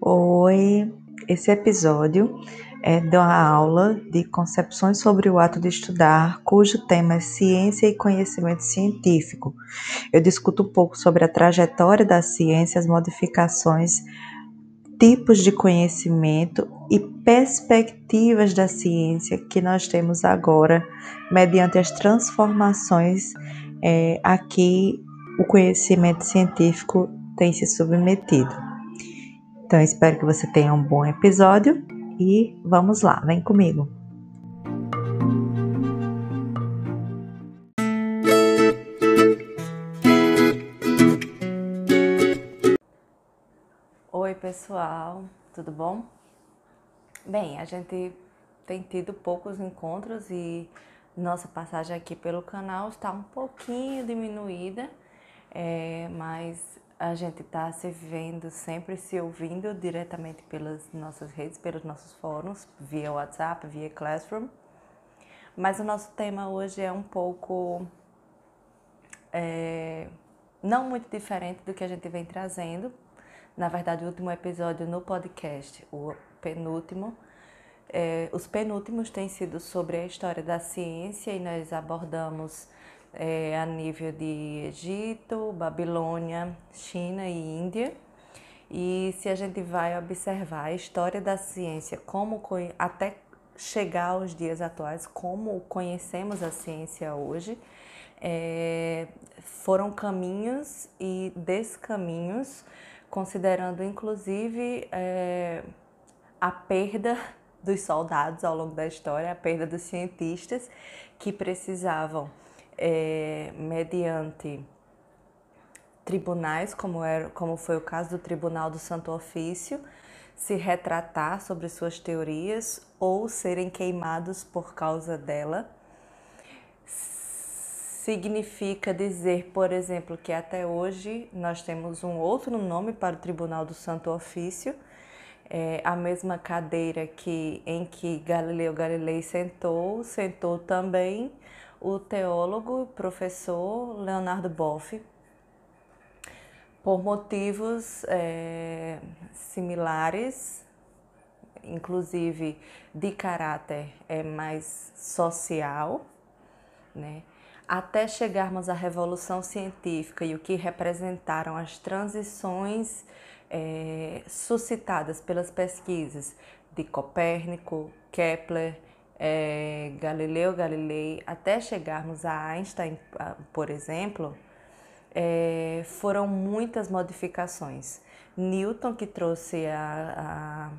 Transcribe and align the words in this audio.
Oi, 0.00 0.92
esse 1.26 1.50
episódio 1.50 2.38
é 2.82 3.00
da 3.00 3.24
aula 3.24 4.00
de 4.12 4.22
concepções 4.24 5.00
sobre 5.00 5.28
o 5.28 5.38
ato 5.38 5.58
de 5.58 5.68
estudar, 5.68 6.40
cujo 6.44 6.86
tema 6.86 7.14
é 7.14 7.20
ciência 7.20 7.86
e 7.86 7.96
conhecimento 7.96 8.62
científico. 8.62 9.54
Eu 10.12 10.20
discuto 10.20 10.62
um 10.62 10.68
pouco 10.72 10.96
sobre 10.96 11.24
a 11.24 11.28
trajetória 11.28 12.04
da 12.04 12.22
ciência, 12.22 12.78
as 12.78 12.86
modificações, 12.86 14.02
tipos 15.00 15.42
de 15.42 15.50
conhecimento 15.50 16.68
e 16.90 17.00
perspectivas 17.00 18.54
da 18.54 18.68
ciência 18.68 19.38
que 19.38 19.60
nós 19.60 19.88
temos 19.88 20.24
agora, 20.24 20.86
mediante 21.30 21.78
as 21.78 21.90
transformações 21.90 23.32
é, 23.82 24.20
a 24.22 24.38
que 24.38 25.02
o 25.38 25.44
conhecimento 25.44 26.24
científico 26.24 27.08
tem 27.36 27.52
se 27.52 27.66
submetido. 27.66 28.54
Então, 29.64 29.80
espero 29.80 30.18
que 30.18 30.24
você 30.24 30.50
tenha 30.52 30.72
um 30.72 30.82
bom 30.82 31.04
episódio 31.04 31.84
e 32.18 32.58
vamos 32.64 33.02
lá, 33.02 33.20
vem 33.24 33.40
comigo. 33.40 33.88
Oi, 44.10 44.34
pessoal, 44.34 45.24
tudo 45.54 45.70
bom? 45.70 46.02
Bem, 47.24 47.58
a 47.60 47.64
gente 47.64 48.12
tem 48.66 48.82
tido 48.82 49.12
poucos 49.12 49.60
encontros 49.60 50.30
e 50.30 50.68
nossa 51.18 51.48
passagem 51.48 51.96
aqui 51.96 52.14
pelo 52.14 52.40
canal 52.40 52.88
está 52.88 53.10
um 53.10 53.22
pouquinho 53.22 54.06
diminuída, 54.06 54.88
é, 55.50 56.08
mas 56.12 56.78
a 56.98 57.14
gente 57.14 57.42
está 57.42 57.70
se 57.72 57.90
vendo 57.90 58.50
sempre, 58.50 58.96
se 58.96 59.20
ouvindo 59.20 59.74
diretamente 59.74 60.42
pelas 60.44 60.92
nossas 60.92 61.32
redes, 61.32 61.58
pelos 61.58 61.82
nossos 61.82 62.12
fóruns, 62.14 62.68
via 62.78 63.12
WhatsApp, 63.12 63.66
via 63.66 63.90
Classroom. 63.90 64.48
Mas 65.56 65.80
o 65.80 65.84
nosso 65.84 66.12
tema 66.12 66.48
hoje 66.48 66.80
é 66.80 66.92
um 66.92 67.02
pouco. 67.02 67.86
É, 69.32 70.08
não 70.62 70.84
muito 70.84 71.10
diferente 71.10 71.60
do 71.64 71.74
que 71.74 71.82
a 71.82 71.88
gente 71.88 72.08
vem 72.08 72.24
trazendo. 72.24 72.92
Na 73.56 73.68
verdade, 73.68 74.04
o 74.04 74.06
último 74.06 74.30
episódio 74.30 74.86
no 74.86 75.00
podcast, 75.00 75.84
o 75.92 76.14
penúltimo, 76.40 77.16
é, 77.90 78.28
os 78.32 78.46
penúltimos 78.46 79.10
têm 79.10 79.28
sido 79.28 79.58
sobre 79.58 79.96
a 79.96 80.06
história 80.06 80.42
da 80.42 80.58
ciência 80.60 81.30
e 81.30 81.40
nós 81.40 81.72
abordamos 81.72 82.68
é, 83.14 83.58
a 83.58 83.64
nível 83.64 84.12
de 84.12 84.66
Egito, 84.68 85.52
Babilônia, 85.52 86.56
China 86.72 87.26
e 87.26 87.32
Índia. 87.32 87.94
E 88.70 89.14
se 89.18 89.30
a 89.30 89.34
gente 89.34 89.62
vai 89.62 89.98
observar 89.98 90.64
a 90.64 90.72
história 90.72 91.20
da 91.20 91.38
ciência, 91.38 91.96
como 91.96 92.42
até 92.78 93.16
chegar 93.56 94.10
aos 94.10 94.34
dias 94.34 94.60
atuais, 94.60 95.06
como 95.06 95.60
conhecemos 95.60 96.42
a 96.42 96.50
ciência 96.50 97.14
hoje, 97.14 97.58
é, 98.20 99.08
foram 99.40 99.90
caminhos 99.90 100.88
e 101.00 101.32
descaminhos, 101.34 102.64
considerando 103.08 103.82
inclusive 103.82 104.86
é, 104.92 105.62
a 106.38 106.50
perda 106.50 107.16
dos 107.62 107.82
soldados 107.82 108.44
ao 108.44 108.56
longo 108.56 108.74
da 108.74 108.86
história, 108.86 109.32
a 109.32 109.34
perda 109.34 109.66
dos 109.66 109.82
cientistas 109.82 110.70
que 111.18 111.32
precisavam 111.32 112.30
é, 112.76 113.52
mediante 113.56 114.64
tribunais, 116.04 116.72
como, 116.72 117.04
era, 117.04 117.28
como 117.30 117.56
foi 117.56 117.76
o 117.76 117.80
caso 117.80 118.10
do 118.10 118.18
Tribunal 118.18 118.70
do 118.70 118.78
Santo 118.78 119.10
Ofício, 119.10 119.80
se 120.34 120.54
retratar 120.54 121.42
sobre 121.42 121.68
suas 121.68 121.98
teorias 121.98 122.80
ou 122.98 123.28
serem 123.28 123.68
queimados 123.68 124.44
por 124.44 124.72
causa 124.72 125.18
dela. 125.18 125.68
Significa 126.86 128.94
dizer, 128.94 129.50
por 129.52 129.72
exemplo, 129.72 130.16
que 130.16 130.32
até 130.32 130.64
hoje 130.64 131.28
nós 131.32 131.60
temos 131.60 132.02
um 132.02 132.16
outro 132.16 132.56
nome 132.56 132.92
para 132.92 133.16
o 133.16 133.18
Tribunal 133.18 133.66
do 133.66 133.74
Santo 133.74 134.10
Ofício, 134.10 134.74
é, 135.50 135.80
a 135.84 135.96
mesma 135.96 136.36
cadeira 136.36 137.06
que 137.06 137.62
em 137.64 137.84
que 137.84 138.18
Galileu 138.18 138.72
Galilei 138.72 139.22
sentou, 139.22 140.04
sentou 140.04 140.58
também 140.58 141.32
o 141.80 141.98
teólogo 141.98 142.86
professor 142.94 143.98
Leonardo 143.98 144.48
Boff, 144.48 145.00
por 146.82 147.02
motivos 147.02 148.04
é, 148.08 148.98
similares, 149.32 150.64
inclusive 151.62 152.58
de 152.94 153.12
caráter 153.12 153.92
é, 154.08 154.22
mais 154.22 154.92
social, 154.96 156.04
né? 156.94 157.22
até 157.66 158.08
chegarmos 158.08 158.70
à 158.70 158.72
revolução 158.72 159.42
científica 159.42 160.24
e 160.24 160.34
o 160.34 160.38
que 160.38 160.54
representaram 160.54 161.54
as 161.56 161.78
transições 161.78 163.04
é, 163.50 164.22
suscitadas 164.26 165.20
pelas 165.20 165.50
pesquisas 165.50 166.34
de 166.74 166.84
Copérnico, 166.84 167.90
Kepler, 168.12 168.78
é, 169.18 169.92
Galileu 170.00 170.54
Galilei, 170.54 171.22
até 171.26 171.60
chegarmos 171.60 172.24
a 172.24 172.46
Einstein, 172.46 172.98
por 173.52 173.68
exemplo, 173.68 174.36
é, 175.14 175.82
foram 175.84 176.26
muitas 176.26 176.88
modificações. 176.88 178.00
Newton, 178.36 178.94
que 178.94 179.06
trouxe 179.06 179.66
a, 179.66 180.14
a 180.16 180.70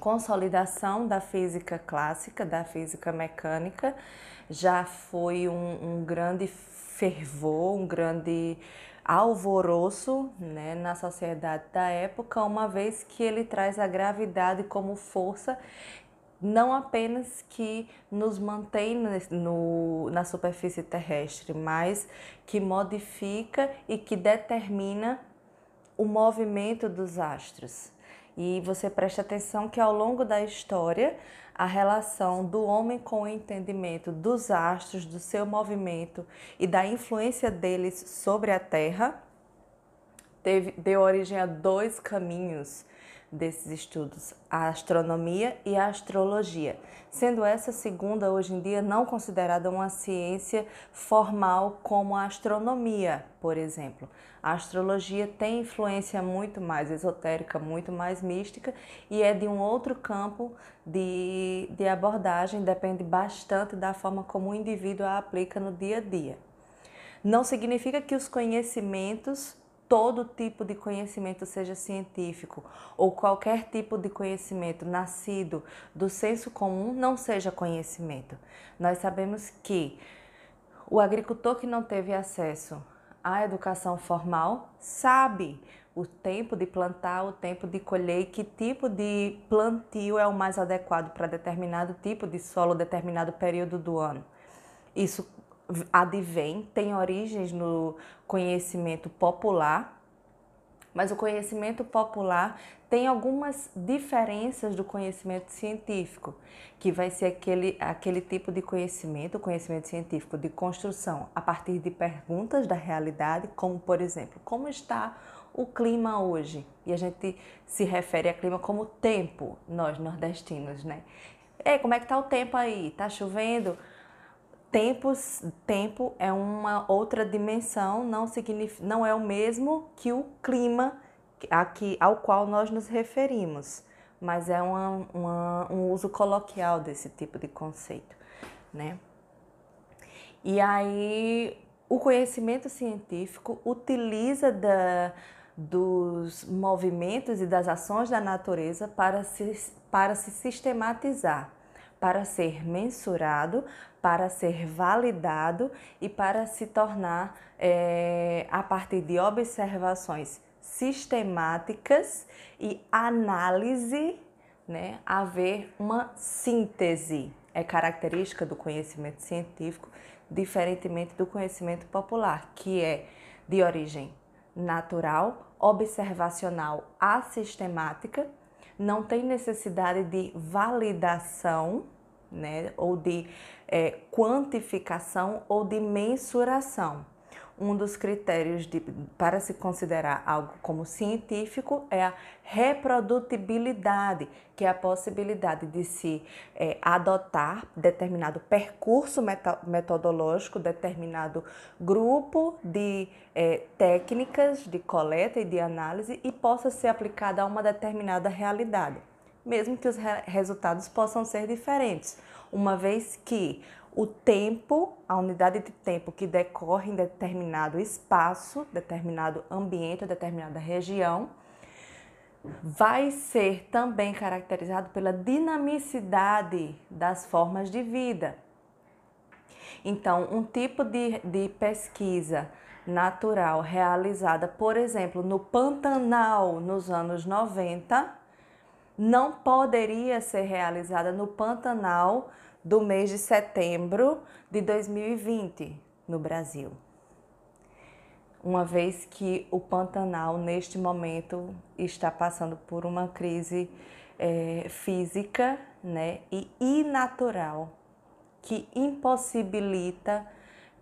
consolidação 0.00 1.06
da 1.06 1.20
física 1.20 1.78
clássica, 1.78 2.46
da 2.46 2.64
física 2.64 3.12
mecânica, 3.12 3.94
já 4.48 4.84
foi 4.84 5.48
um, 5.48 5.98
um 5.98 6.04
grande 6.04 6.46
fervor, 6.46 7.74
um 7.74 7.86
grande 7.86 8.56
alvoroço 9.06 10.30
né, 10.38 10.74
na 10.74 10.94
sociedade 10.94 11.64
da 11.72 11.88
época, 11.88 12.42
uma 12.42 12.66
vez 12.66 13.04
que 13.04 13.22
ele 13.22 13.44
traz 13.44 13.78
a 13.78 13.86
gravidade 13.86 14.64
como 14.64 14.96
força 14.96 15.56
não 16.40 16.72
apenas 16.72 17.42
que 17.48 17.88
nos 18.10 18.38
mantém 18.38 18.94
no, 19.30 20.10
na 20.10 20.24
superfície 20.24 20.82
terrestre, 20.82 21.54
mas 21.54 22.06
que 22.44 22.60
modifica 22.60 23.70
e 23.88 23.96
que 23.96 24.16
determina 24.16 25.18
o 25.96 26.04
movimento 26.04 26.88
dos 26.88 27.18
astros. 27.18 27.90
E 28.36 28.60
você 28.60 28.90
preste 28.90 29.20
atenção 29.20 29.68
que 29.68 29.80
ao 29.80 29.92
longo 29.92 30.24
da 30.24 30.42
história, 30.42 31.16
a 31.54 31.64
relação 31.64 32.44
do 32.44 32.62
homem 32.62 32.98
com 32.98 33.22
o 33.22 33.26
entendimento 33.26 34.12
dos 34.12 34.50
astros, 34.50 35.06
do 35.06 35.18
seu 35.18 35.46
movimento 35.46 36.26
e 36.58 36.66
da 36.66 36.86
influência 36.86 37.50
deles 37.50 37.94
sobre 37.94 38.50
a 38.50 38.60
Terra, 38.60 39.22
teve, 40.42 40.72
deu 40.72 41.00
origem 41.00 41.38
a 41.38 41.46
dois 41.46 41.98
caminhos 41.98 42.84
desses 43.30 43.70
estudos, 43.70 44.34
a 44.50 44.68
astronomia 44.68 45.56
e 45.64 45.76
a 45.76 45.88
astrologia, 45.88 46.78
sendo 47.10 47.44
essa 47.44 47.72
segunda 47.72 48.30
hoje 48.30 48.54
em 48.54 48.60
dia 48.60 48.80
não 48.80 49.04
considerada 49.04 49.68
uma 49.68 49.88
ciência 49.88 50.66
formal 50.92 51.80
como 51.82 52.16
a 52.16 52.24
astronomia, 52.24 53.24
por 53.40 53.56
exemplo. 53.56 54.08
A 54.42 54.52
astrologia 54.52 55.26
tem 55.26 55.60
influência 55.60 56.22
muito 56.22 56.60
mais 56.60 56.90
esotérica, 56.90 57.58
muito 57.58 57.90
mais 57.90 58.22
mística 58.22 58.72
e 59.10 59.22
é 59.22 59.34
de 59.34 59.48
um 59.48 59.58
outro 59.58 59.94
campo 59.94 60.52
de, 60.84 61.68
de 61.72 61.88
abordagem, 61.88 62.62
depende 62.62 63.02
bastante 63.02 63.74
da 63.74 63.92
forma 63.92 64.22
como 64.22 64.50
o 64.50 64.54
indivíduo 64.54 65.04
a 65.04 65.18
aplica 65.18 65.58
no 65.58 65.72
dia 65.72 65.98
a 65.98 66.00
dia. 66.00 66.38
Não 67.24 67.42
significa 67.42 68.00
que 68.00 68.14
os 68.14 68.28
conhecimentos 68.28 69.56
todo 69.88 70.24
tipo 70.24 70.64
de 70.64 70.74
conhecimento, 70.74 71.46
seja 71.46 71.74
científico 71.74 72.64
ou 72.96 73.12
qualquer 73.12 73.68
tipo 73.70 73.96
de 73.96 74.08
conhecimento 74.08 74.84
nascido 74.84 75.62
do 75.94 76.08
senso 76.08 76.50
comum, 76.50 76.92
não 76.92 77.16
seja 77.16 77.50
conhecimento. 77.52 78.36
Nós 78.78 78.98
sabemos 78.98 79.52
que 79.62 79.98
o 80.88 81.00
agricultor 81.00 81.56
que 81.56 81.66
não 81.66 81.82
teve 81.82 82.12
acesso 82.12 82.82
à 83.22 83.44
educação 83.44 83.96
formal 83.96 84.70
sabe 84.78 85.60
o 85.94 86.04
tempo 86.04 86.54
de 86.54 86.66
plantar, 86.66 87.24
o 87.24 87.32
tempo 87.32 87.66
de 87.66 87.80
colher 87.80 88.20
e 88.20 88.26
que 88.26 88.44
tipo 88.44 88.88
de 88.88 89.38
plantio 89.48 90.18
é 90.18 90.26
o 90.26 90.32
mais 90.32 90.58
adequado 90.58 91.12
para 91.12 91.26
determinado 91.26 91.96
tipo 92.02 92.26
de 92.26 92.38
solo, 92.38 92.74
determinado 92.74 93.32
período 93.32 93.78
do 93.78 93.98
ano. 93.98 94.22
Isso 94.94 95.26
advém, 95.92 96.68
tem 96.74 96.94
origens 96.94 97.52
no 97.52 97.96
conhecimento 98.26 99.08
popular, 99.08 100.00
Mas 100.96 101.10
o 101.10 101.16
conhecimento 101.16 101.84
popular 101.84 102.58
tem 102.88 103.06
algumas 103.06 103.70
diferenças 103.76 104.74
do 104.74 104.82
conhecimento 104.82 105.50
científico, 105.50 106.34
que 106.78 106.90
vai 106.90 107.10
ser 107.10 107.26
aquele, 107.26 107.76
aquele 107.78 108.22
tipo 108.22 108.50
de 108.50 108.62
conhecimento, 108.62 109.38
conhecimento 109.38 109.88
científico 109.88 110.38
de 110.38 110.48
construção 110.48 111.28
a 111.34 111.42
partir 111.42 111.78
de 111.78 111.90
perguntas 111.90 112.66
da 112.66 112.74
realidade, 112.74 113.46
como 113.54 113.78
por 113.78 114.00
exemplo, 114.00 114.40
como 114.42 114.68
está 114.68 115.18
o 115.52 115.66
clima 115.66 116.22
hoje? 116.22 116.66
E 116.86 116.94
a 116.94 116.96
gente 116.96 117.36
se 117.66 117.84
refere 117.84 118.30
a 118.30 118.34
clima 118.34 118.58
como 118.58 118.86
tempo, 118.86 119.58
nós 119.68 119.98
nordestinos, 119.98 120.82
né? 120.82 121.02
Ei, 121.62 121.78
como 121.78 121.92
é 121.92 122.00
que 122.00 122.06
tá 122.06 122.16
o 122.18 122.22
tempo 122.22 122.56
aí? 122.56 122.90
Tá 122.96 123.10
chovendo? 123.10 123.76
Tempos, 124.70 125.42
tempo 125.66 126.14
é 126.18 126.32
uma 126.32 126.84
outra 126.90 127.24
dimensão, 127.24 128.04
não, 128.04 128.26
significa, 128.26 128.86
não 128.86 129.06
é 129.06 129.14
o 129.14 129.20
mesmo 129.20 129.88
que 129.96 130.12
o 130.12 130.26
clima 130.42 131.00
aqui, 131.50 131.96
ao 132.00 132.16
qual 132.16 132.46
nós 132.46 132.70
nos 132.70 132.88
referimos, 132.88 133.82
mas 134.20 134.48
é 134.50 134.60
uma, 134.60 135.06
uma, 135.14 135.72
um 135.72 135.90
uso 135.92 136.08
coloquial 136.08 136.80
desse 136.80 137.08
tipo 137.08 137.38
de 137.38 137.48
conceito, 137.48 138.16
né? 138.72 138.98
E 140.44 140.60
aí, 140.60 141.58
o 141.88 141.98
conhecimento 141.98 142.68
científico 142.68 143.60
utiliza 143.64 144.52
da, 144.52 145.12
dos 145.56 146.44
movimentos 146.44 147.40
e 147.40 147.46
das 147.46 147.66
ações 147.66 148.10
da 148.10 148.20
natureza 148.20 148.86
para 148.86 149.24
se, 149.24 149.72
para 149.90 150.14
se 150.14 150.30
sistematizar, 150.30 151.50
para 151.98 152.24
ser 152.24 152.66
mensurado, 152.66 153.64
para 154.00 154.28
ser 154.28 154.66
validado 154.66 155.70
e 156.00 156.08
para 156.08 156.46
se 156.46 156.66
tornar, 156.66 157.36
é, 157.58 158.46
a 158.50 158.62
partir 158.62 159.00
de 159.00 159.18
observações 159.18 160.40
sistemáticas 160.60 162.26
e 162.60 162.80
análise, 162.90 164.18
né, 164.68 164.98
haver 165.06 165.72
uma 165.78 166.12
síntese. 166.16 167.32
É 167.54 167.64
característica 167.64 168.44
do 168.44 168.54
conhecimento 168.54 169.22
científico, 169.22 169.88
diferentemente 170.30 171.14
do 171.14 171.24
conhecimento 171.24 171.86
popular, 171.86 172.52
que 172.54 172.82
é 172.82 173.06
de 173.48 173.62
origem 173.62 174.12
natural, 174.54 175.52
observacional, 175.58 176.84
assistemática, 176.98 178.26
não 178.78 179.02
tem 179.02 179.24
necessidade 179.24 180.04
de 180.04 180.32
validação, 180.34 181.84
né, 182.30 182.72
ou 182.76 182.96
de 182.96 183.26
é, 183.68 183.98
quantificação 184.10 185.42
ou 185.48 185.64
de 185.64 185.80
mensuração 185.80 187.04
um 187.58 187.74
dos 187.74 187.96
critérios 187.96 188.66
de, 188.66 188.80
para 189.16 189.40
se 189.40 189.54
considerar 189.54 190.22
algo 190.26 190.52
como 190.60 190.84
científico 190.84 191.86
é 191.90 192.04
a 192.04 192.14
reprodutibilidade, 192.42 194.28
que 194.54 194.64
é 194.64 194.68
a 194.68 194.74
possibilidade 194.74 195.66
de 195.66 195.84
se 195.84 196.22
é, 196.54 196.78
adotar 196.80 197.66
determinado 197.74 198.40
percurso 198.40 199.22
metodológico, 199.66 200.58
determinado 200.58 201.42
grupo 201.80 202.56
de 202.62 203.08
é, 203.34 203.62
técnicas 203.76 204.60
de 204.64 204.78
coleta 204.78 205.40
e 205.40 205.44
de 205.44 205.58
análise 205.58 206.20
e 206.22 206.30
possa 206.30 206.70
ser 206.70 206.88
aplicada 206.88 207.42
a 207.42 207.46
uma 207.46 207.62
determinada 207.62 208.28
realidade, 208.28 208.96
mesmo 209.46 209.76
que 209.76 209.88
os 209.88 209.96
re 209.96 210.22
resultados 210.26 210.88
possam 210.88 211.24
ser 211.24 211.46
diferentes, 211.46 212.18
uma 212.52 212.76
vez 212.76 213.18
que 213.24 213.62
o 213.94 214.06
tempo, 214.06 214.98
a 215.08 215.16
unidade 215.16 215.60
de 215.60 215.72
tempo 215.72 216.12
que 216.12 216.26
decorre 216.26 216.90
em 216.90 216.94
determinado 216.94 217.80
espaço, 217.80 218.66
determinado 218.70 219.42
ambiente, 219.50 220.04
determinada 220.04 220.58
região, 220.58 221.30
vai 222.62 223.10
ser 223.10 223.68
também 223.70 224.12
caracterizado 224.12 224.90
pela 224.90 225.12
dinamicidade 225.12 226.76
das 226.90 227.24
formas 227.24 227.70
de 227.70 227.82
vida. 227.82 228.36
Então, 229.84 230.28
um 230.30 230.42
tipo 230.42 230.84
de, 230.84 231.20
de 231.24 231.48
pesquisa 231.48 232.50
natural 232.86 233.60
realizada, 233.60 234.46
por 234.46 234.76
exemplo, 234.76 235.22
no 235.22 235.38
Pantanal 235.38 236.60
nos 236.60 236.90
anos 236.90 237.24
90, 237.24 238.25
não 238.98 239.32
poderia 239.32 240.20
ser 240.20 240.42
realizada 240.42 241.12
no 241.12 241.26
Pantanal 241.26 242.30
do 242.64 242.80
mês 242.80 243.10
de 243.10 243.18
setembro 243.18 244.22
de 244.50 244.60
2020 244.60 245.80
no 246.08 246.18
Brasil. 246.18 246.72
Uma 248.42 248.64
vez 248.64 249.06
que 249.10 249.46
o 249.50 249.58
Pantanal, 249.58 250.38
neste 250.38 250.78
momento, 250.78 251.54
está 251.76 252.10
passando 252.10 252.56
por 252.56 252.86
uma 252.86 253.08
crise 253.08 253.68
é, 254.18 254.66
física 254.68 255.58
né, 255.82 256.20
e 256.30 256.48
inatural 256.60 257.70
que 258.42 258.68
impossibilita 258.74 260.24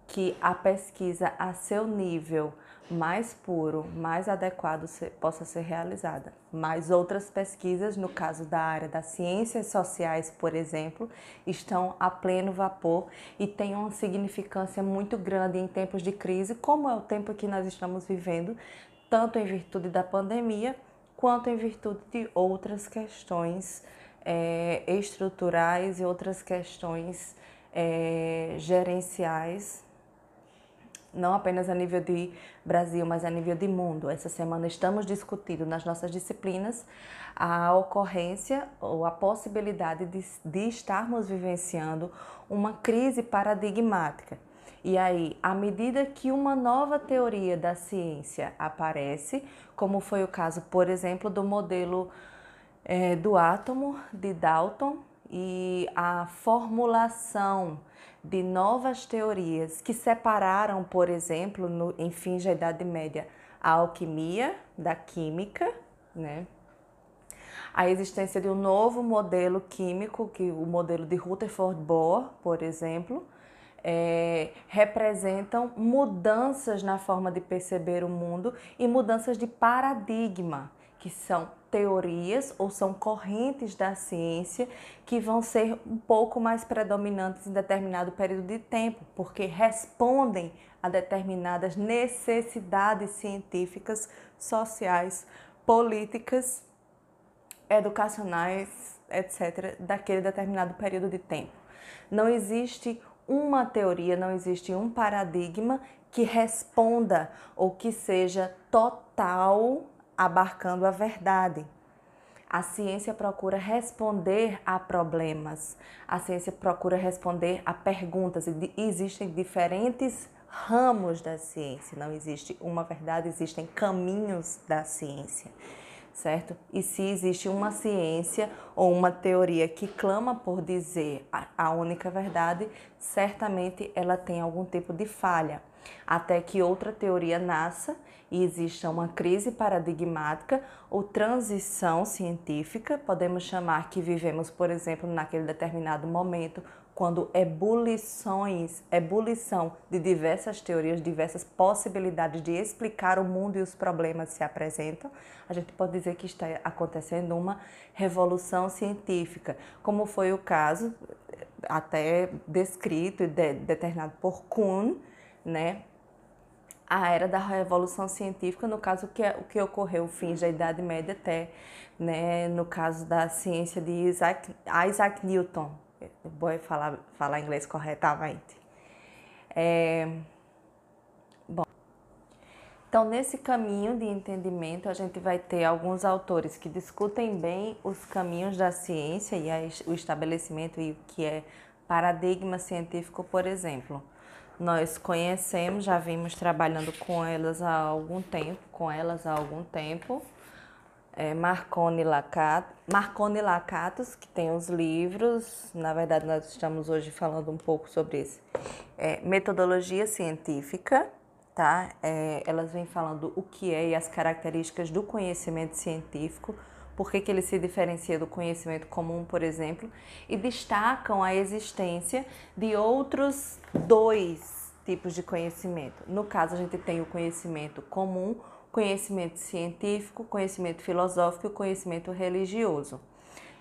que 0.07 0.37
a 0.41 0.55
pesquisa 0.55 1.33
a 1.39 1.55
seu 1.55 1.87
nível 1.87 2.53
mais 2.91 3.33
puro, 3.33 3.87
mais 3.97 4.29
adequado 4.29 4.87
possa 5.21 5.45
ser 5.45 5.63
realizada. 5.63 6.33
Mas 6.53 6.91
outras 6.91 7.31
pesquisas, 7.31 7.97
no 7.97 8.09
caso 8.09 8.45
da 8.45 8.61
área 8.61 8.89
das 8.89 9.07
ciências 9.07 9.69
sociais, 9.69 10.31
por 10.31 10.55
exemplo, 10.55 11.09
estão 11.47 11.97
a 11.99 12.11
pleno 12.11 12.53
vapor 12.53 13.07
e 13.39 13.47
têm 13.47 13.75
uma 13.75 13.91
significância 13.91 14.83
muito 14.83 15.17
grande 15.17 15.59
em 15.59 15.67
tempos 15.67 16.03
de 16.03 16.13
crise, 16.13 16.55
como 16.55 16.89
é 16.89 16.95
o 16.95 17.01
tempo 17.01 17.35
que 17.35 17.47
nós 17.47 17.67
estamos 17.67 18.05
vivendo, 18.05 18.57
tanto 19.09 19.39
em 19.39 19.45
virtude 19.45 19.89
da 19.89 20.03
pandemia 20.03 20.77
quanto 21.17 21.49
em 21.49 21.57
virtude 21.57 22.01
de 22.13 22.29
outras 22.35 22.87
questões 22.87 23.83
é, 24.25 24.83
estruturais 24.87 26.01
e 26.01 26.05
outras 26.05 26.43
questões 26.43 27.35
é, 27.73 28.57
gerenciais 28.59 29.85
não 31.15 31.35
apenas 31.35 31.69
a 31.69 31.75
nível 31.75 32.01
de 32.01 32.33
Brasil, 32.65 33.05
mas 33.07 33.25
a 33.25 33.31
nível 33.31 33.55
de 33.55 33.69
mundo. 33.69 34.11
Essa 34.11 34.29
semana 34.29 34.67
estamos 34.67 35.07
discutindo 35.07 35.65
nas 35.65 35.85
nossas 35.85 36.11
disciplinas 36.11 36.85
a 37.35 37.75
ocorrência 37.75 38.69
ou 38.81 39.05
a 39.05 39.11
possibilidade 39.11 40.07
de, 40.07 40.25
de 40.45 40.69
estarmos 40.69 41.29
vivenciando 41.29 42.11
uma 42.49 42.75
crise 42.75 43.23
paradigmática. 43.23 44.39
E 44.85 44.99
aí, 44.99 45.37
à 45.43 45.55
medida 45.55 46.05
que 46.05 46.31
uma 46.31 46.55
nova 46.55 46.99
teoria 46.99 47.57
da 47.57 47.75
ciência 47.75 48.53
aparece, 48.59 49.43
como 49.75 49.99
foi 49.99 50.23
o 50.23 50.29
caso, 50.29 50.61
por 50.71 50.91
exemplo, 50.91 51.31
do 51.31 51.43
modelo 51.43 52.11
é, 52.85 53.17
do 53.17 53.37
átomo 53.37 53.99
de 54.13 54.35
Dalton 54.35 54.99
e 55.37 55.89
a 55.97 56.29
formulação 56.29 57.81
de 58.23 58.41
novas 58.41 59.05
teorias 59.05 59.81
que 59.81 59.93
separaram, 59.93 60.85
por 60.85 61.09
exemplo, 61.09 61.69
no, 61.69 61.93
em 61.99 62.13
fins 62.13 62.45
da 62.45 62.53
Idade 62.53 62.85
Média, 62.85 63.27
a 63.61 63.73
alquimia 63.73 64.55
da 64.79 64.95
química, 64.95 65.75
né? 66.15 66.47
a 67.75 67.91
existência 67.91 68.41
de 68.41 68.49
um 68.49 68.55
novo 68.55 69.03
modelo 69.03 69.61
químico, 69.61 70.31
que 70.33 70.53
o 70.53 70.65
modelo 70.65 71.05
de 71.05 71.17
Rutherford 71.17 71.81
Bohr, 71.81 72.31
por 72.41 72.63
exemplo, 72.63 73.27
é, 73.83 74.51
representam 74.69 75.73
mudanças 75.77 76.81
na 76.85 76.97
forma 76.97 77.33
de 77.33 77.41
perceber 77.41 78.05
o 78.05 78.09
mundo 78.09 78.55
e 78.79 78.87
mudanças 78.87 79.37
de 79.37 79.49
paradigma, 79.49 80.71
que 81.05 81.11
são 81.11 81.51
teorias 81.71 82.55
ou 82.57 82.71
são 82.71 82.95
correntes 82.95 83.75
da 83.75 83.95
ciência 83.95 84.67
que 85.05 85.21
vão 85.21 85.43
ser 85.43 85.79
um 85.87 85.99
pouco 85.99 86.41
mais 86.41 86.65
predominantes 86.65 87.47
em 87.47 87.53
determinado 87.53 88.11
período 88.13 88.47
de 88.47 88.59
tempo, 88.59 89.05
porque 89.15 89.45
respondem 89.45 90.51
a 90.83 90.89
determinadas 90.89 91.77
necessidades 91.77 93.11
científicas, 93.11 94.09
sociais, 94.39 95.27
políticas, 95.67 96.65
educacionais, 97.69 98.99
etc., 99.11 99.77
daquele 99.79 100.23
determinado 100.23 100.73
período 100.73 101.11
de 101.11 101.19
tempo. 101.19 101.53
Não 102.11 102.27
existe 102.31 102.99
uma 103.29 103.67
teoria, 103.67 104.17
não 104.17 104.31
existe 104.31 104.73
um 104.73 104.89
paradigma 104.89 105.83
que 106.11 106.23
responda 106.23 107.31
ou 107.55 107.73
que 107.73 107.93
seja 107.93 108.57
total 108.71 109.85
abarcando 110.17 110.87
a 110.87 110.91
verdade. 110.91 111.67
A 112.49 112.63
ciência 112.63 113.13
procura 113.13 113.59
responder 113.59 114.61
a 114.65 114.79
problemas, 114.79 115.77
a 116.07 116.21
ciência 116.21 116.53
procura 116.53 116.97
responder 116.97 117.61
a 117.67 117.75
perguntas. 117.75 118.47
E 118.47 118.73
existem 118.77 119.29
diferentes 119.31 120.29
ramos 120.47 121.21
da 121.21 121.37
ciência, 121.37 121.99
não 121.99 122.13
existe 122.13 122.57
uma 122.61 122.85
verdade, 122.85 123.29
existem 123.29 123.67
caminhos 123.67 124.61
da 124.69 124.85
ciência, 124.85 125.51
certo? 126.13 126.57
E 126.73 126.81
se 126.81 127.03
existe 127.03 127.49
uma 127.49 127.73
ciência 127.73 128.49
ou 128.77 128.93
uma 128.93 129.11
teoria 129.11 129.67
que 129.67 129.89
clama 129.89 130.37
por 130.37 130.63
dizer 130.63 131.29
a 131.59 131.71
única 131.73 132.09
verdade, 132.09 132.69
certamente 133.01 133.91
ela 133.97 134.17
tem 134.17 134.41
algum 134.41 134.65
tipo 134.65 134.93
de 134.93 135.07
falha. 135.07 135.61
Até 136.07 136.41
que 136.41 136.63
outra 136.63 136.93
teoria 136.93 137.39
nasça 137.39 137.97
e 138.31 138.43
exista 138.43 138.91
uma 138.91 139.09
crise 139.09 139.53
paradigmática 139.53 140.63
ou 140.91 141.03
transição 141.03 142.05
científica, 142.05 142.99
podemos 142.99 143.45
chamar 143.45 143.91
que 143.91 144.01
vivemos, 144.01 144.51
por 144.51 144.71
exemplo, 144.71 145.09
naquele 145.09 145.45
determinado 145.45 146.07
momento, 146.07 146.63
quando 146.95 147.29
ebulições, 147.35 148.83
ebulição 148.91 149.73
de 149.91 149.99
diversas 149.99 150.61
teorias, 150.61 151.03
diversas 151.03 151.43
possibilidades 151.43 152.41
de 152.41 152.53
explicar 152.53 153.19
o 153.19 153.25
mundo 153.25 153.59
e 153.59 153.63
os 153.63 153.75
problemas 153.75 154.31
se 154.31 154.45
apresentam, 154.45 155.11
a 155.49 155.53
gente 155.53 155.73
pode 155.73 155.93
dizer 155.93 156.15
que 156.15 156.27
está 156.27 156.47
acontecendo 156.63 157.37
uma 157.37 157.61
revolução 157.93 158.69
científica, 158.69 159.57
como 159.83 160.07
foi 160.07 160.33
o 160.33 160.39
caso 160.39 160.95
até 161.69 162.31
descrito 162.47 163.25
e 163.25 163.27
de, 163.27 163.55
determinado 163.55 164.13
por 164.21 164.45
Kuhn, 164.45 164.97
né, 165.45 165.83
a 166.87 167.11
era 167.11 167.27
da 167.27 167.39
revolução 167.39 168.09
científica, 168.09 168.67
no 168.67 168.79
caso 168.79 169.09
que 169.09 169.23
é, 169.23 169.37
o 169.39 169.45
que 169.45 169.61
ocorreu 169.61 170.07
fins 170.07 170.41
da 170.41 170.49
Idade 170.49 170.83
Média 170.83 171.13
até, 171.13 171.51
né, 171.99 172.49
no 172.49 172.65
caso 172.65 173.05
da 173.07 173.29
ciência 173.29 173.81
de 173.81 173.91
Isaac, 173.91 174.55
Isaac 174.89 175.27
Newton, 175.27 175.71
vou 176.25 176.57
falar 176.61 176.99
falar 177.15 177.41
inglês 177.41 177.65
corretamente. 177.65 178.57
É, 179.57 180.09
bom, 181.49 181.65
então 182.89 183.05
nesse 183.05 183.39
caminho 183.39 183.97
de 183.97 184.05
entendimento 184.05 184.89
a 184.89 184.93
gente 184.93 185.19
vai 185.19 185.39
ter 185.39 185.65
alguns 185.65 186.05
autores 186.05 186.57
que 186.57 186.69
discutem 186.69 187.39
bem 187.39 187.79
os 187.83 188.05
caminhos 188.05 188.57
da 188.57 188.73
ciência 188.73 189.37
e 189.37 189.49
o 189.87 189.95
estabelecimento 189.95 190.81
e 190.81 190.93
o 190.93 190.97
que 191.09 191.25
é 191.25 191.45
paradigma 191.87 192.59
científico, 192.59 193.23
por 193.25 193.47
exemplo 193.47 194.03
nós 194.59 194.99
conhecemos, 194.99 195.85
já 195.85 195.99
vimos 195.99 196.35
trabalhando 196.35 196.93
com 196.99 197.25
elas 197.25 197.61
há 197.61 197.75
algum 197.75 198.23
tempo, 198.23 198.59
com 198.71 198.91
elas 198.91 199.27
há 199.27 199.33
algum 199.33 199.65
tempo. 199.65 200.23
É 201.17 201.33
Marconi, 201.33 202.03
Lacat, 202.03 202.67
Marconi 202.93 203.41
Lacatos, 203.41 204.17
que 204.17 204.27
tem 204.27 204.51
os 204.51 204.69
livros, 204.69 205.71
na 205.73 205.95
verdade 205.95 206.27
nós 206.27 206.49
estamos 206.49 206.89
hoje 206.89 207.13
falando 207.13 207.53
um 207.53 207.57
pouco 207.57 207.89
sobre 207.89 208.23
isso. 208.23 208.41
É, 208.99 209.21
metodologia 209.23 210.09
científica, 210.09 211.07
tá? 211.55 211.91
É, 212.03 212.43
elas 212.45 212.73
vêm 212.73 212.85
falando 212.85 213.33
o 213.37 213.43
que 213.43 213.73
é 213.73 213.91
e 213.91 213.95
as 213.95 214.09
características 214.09 214.91
do 214.91 215.05
conhecimento 215.05 215.77
científico, 215.77 216.55
por 216.97 217.11
que, 217.11 217.21
que 217.21 217.31
ele 217.31 217.43
se 217.43 217.59
diferencia 217.59 218.19
do 218.19 218.27
conhecimento 218.27 218.87
comum, 218.87 219.25
por 219.25 219.43
exemplo, 219.43 219.91
e 220.29 220.37
destacam 220.37 221.23
a 221.23 221.35
existência 221.35 222.25
de 222.57 222.77
outros 222.77 223.59
dois 223.73 224.73
tipos 224.85 225.15
de 225.15 225.23
conhecimento. 225.23 226.05
No 226.07 226.25
caso, 226.25 226.55
a 226.55 226.59
gente 226.59 226.79
tem 226.79 227.01
o 227.01 227.07
conhecimento 227.07 227.83
comum, 227.83 228.37
conhecimento 228.71 229.39
científico, 229.39 230.25
conhecimento 230.25 230.83
filosófico 230.83 231.47
e 231.47 231.51
conhecimento 231.51 232.11
religioso. 232.11 233.01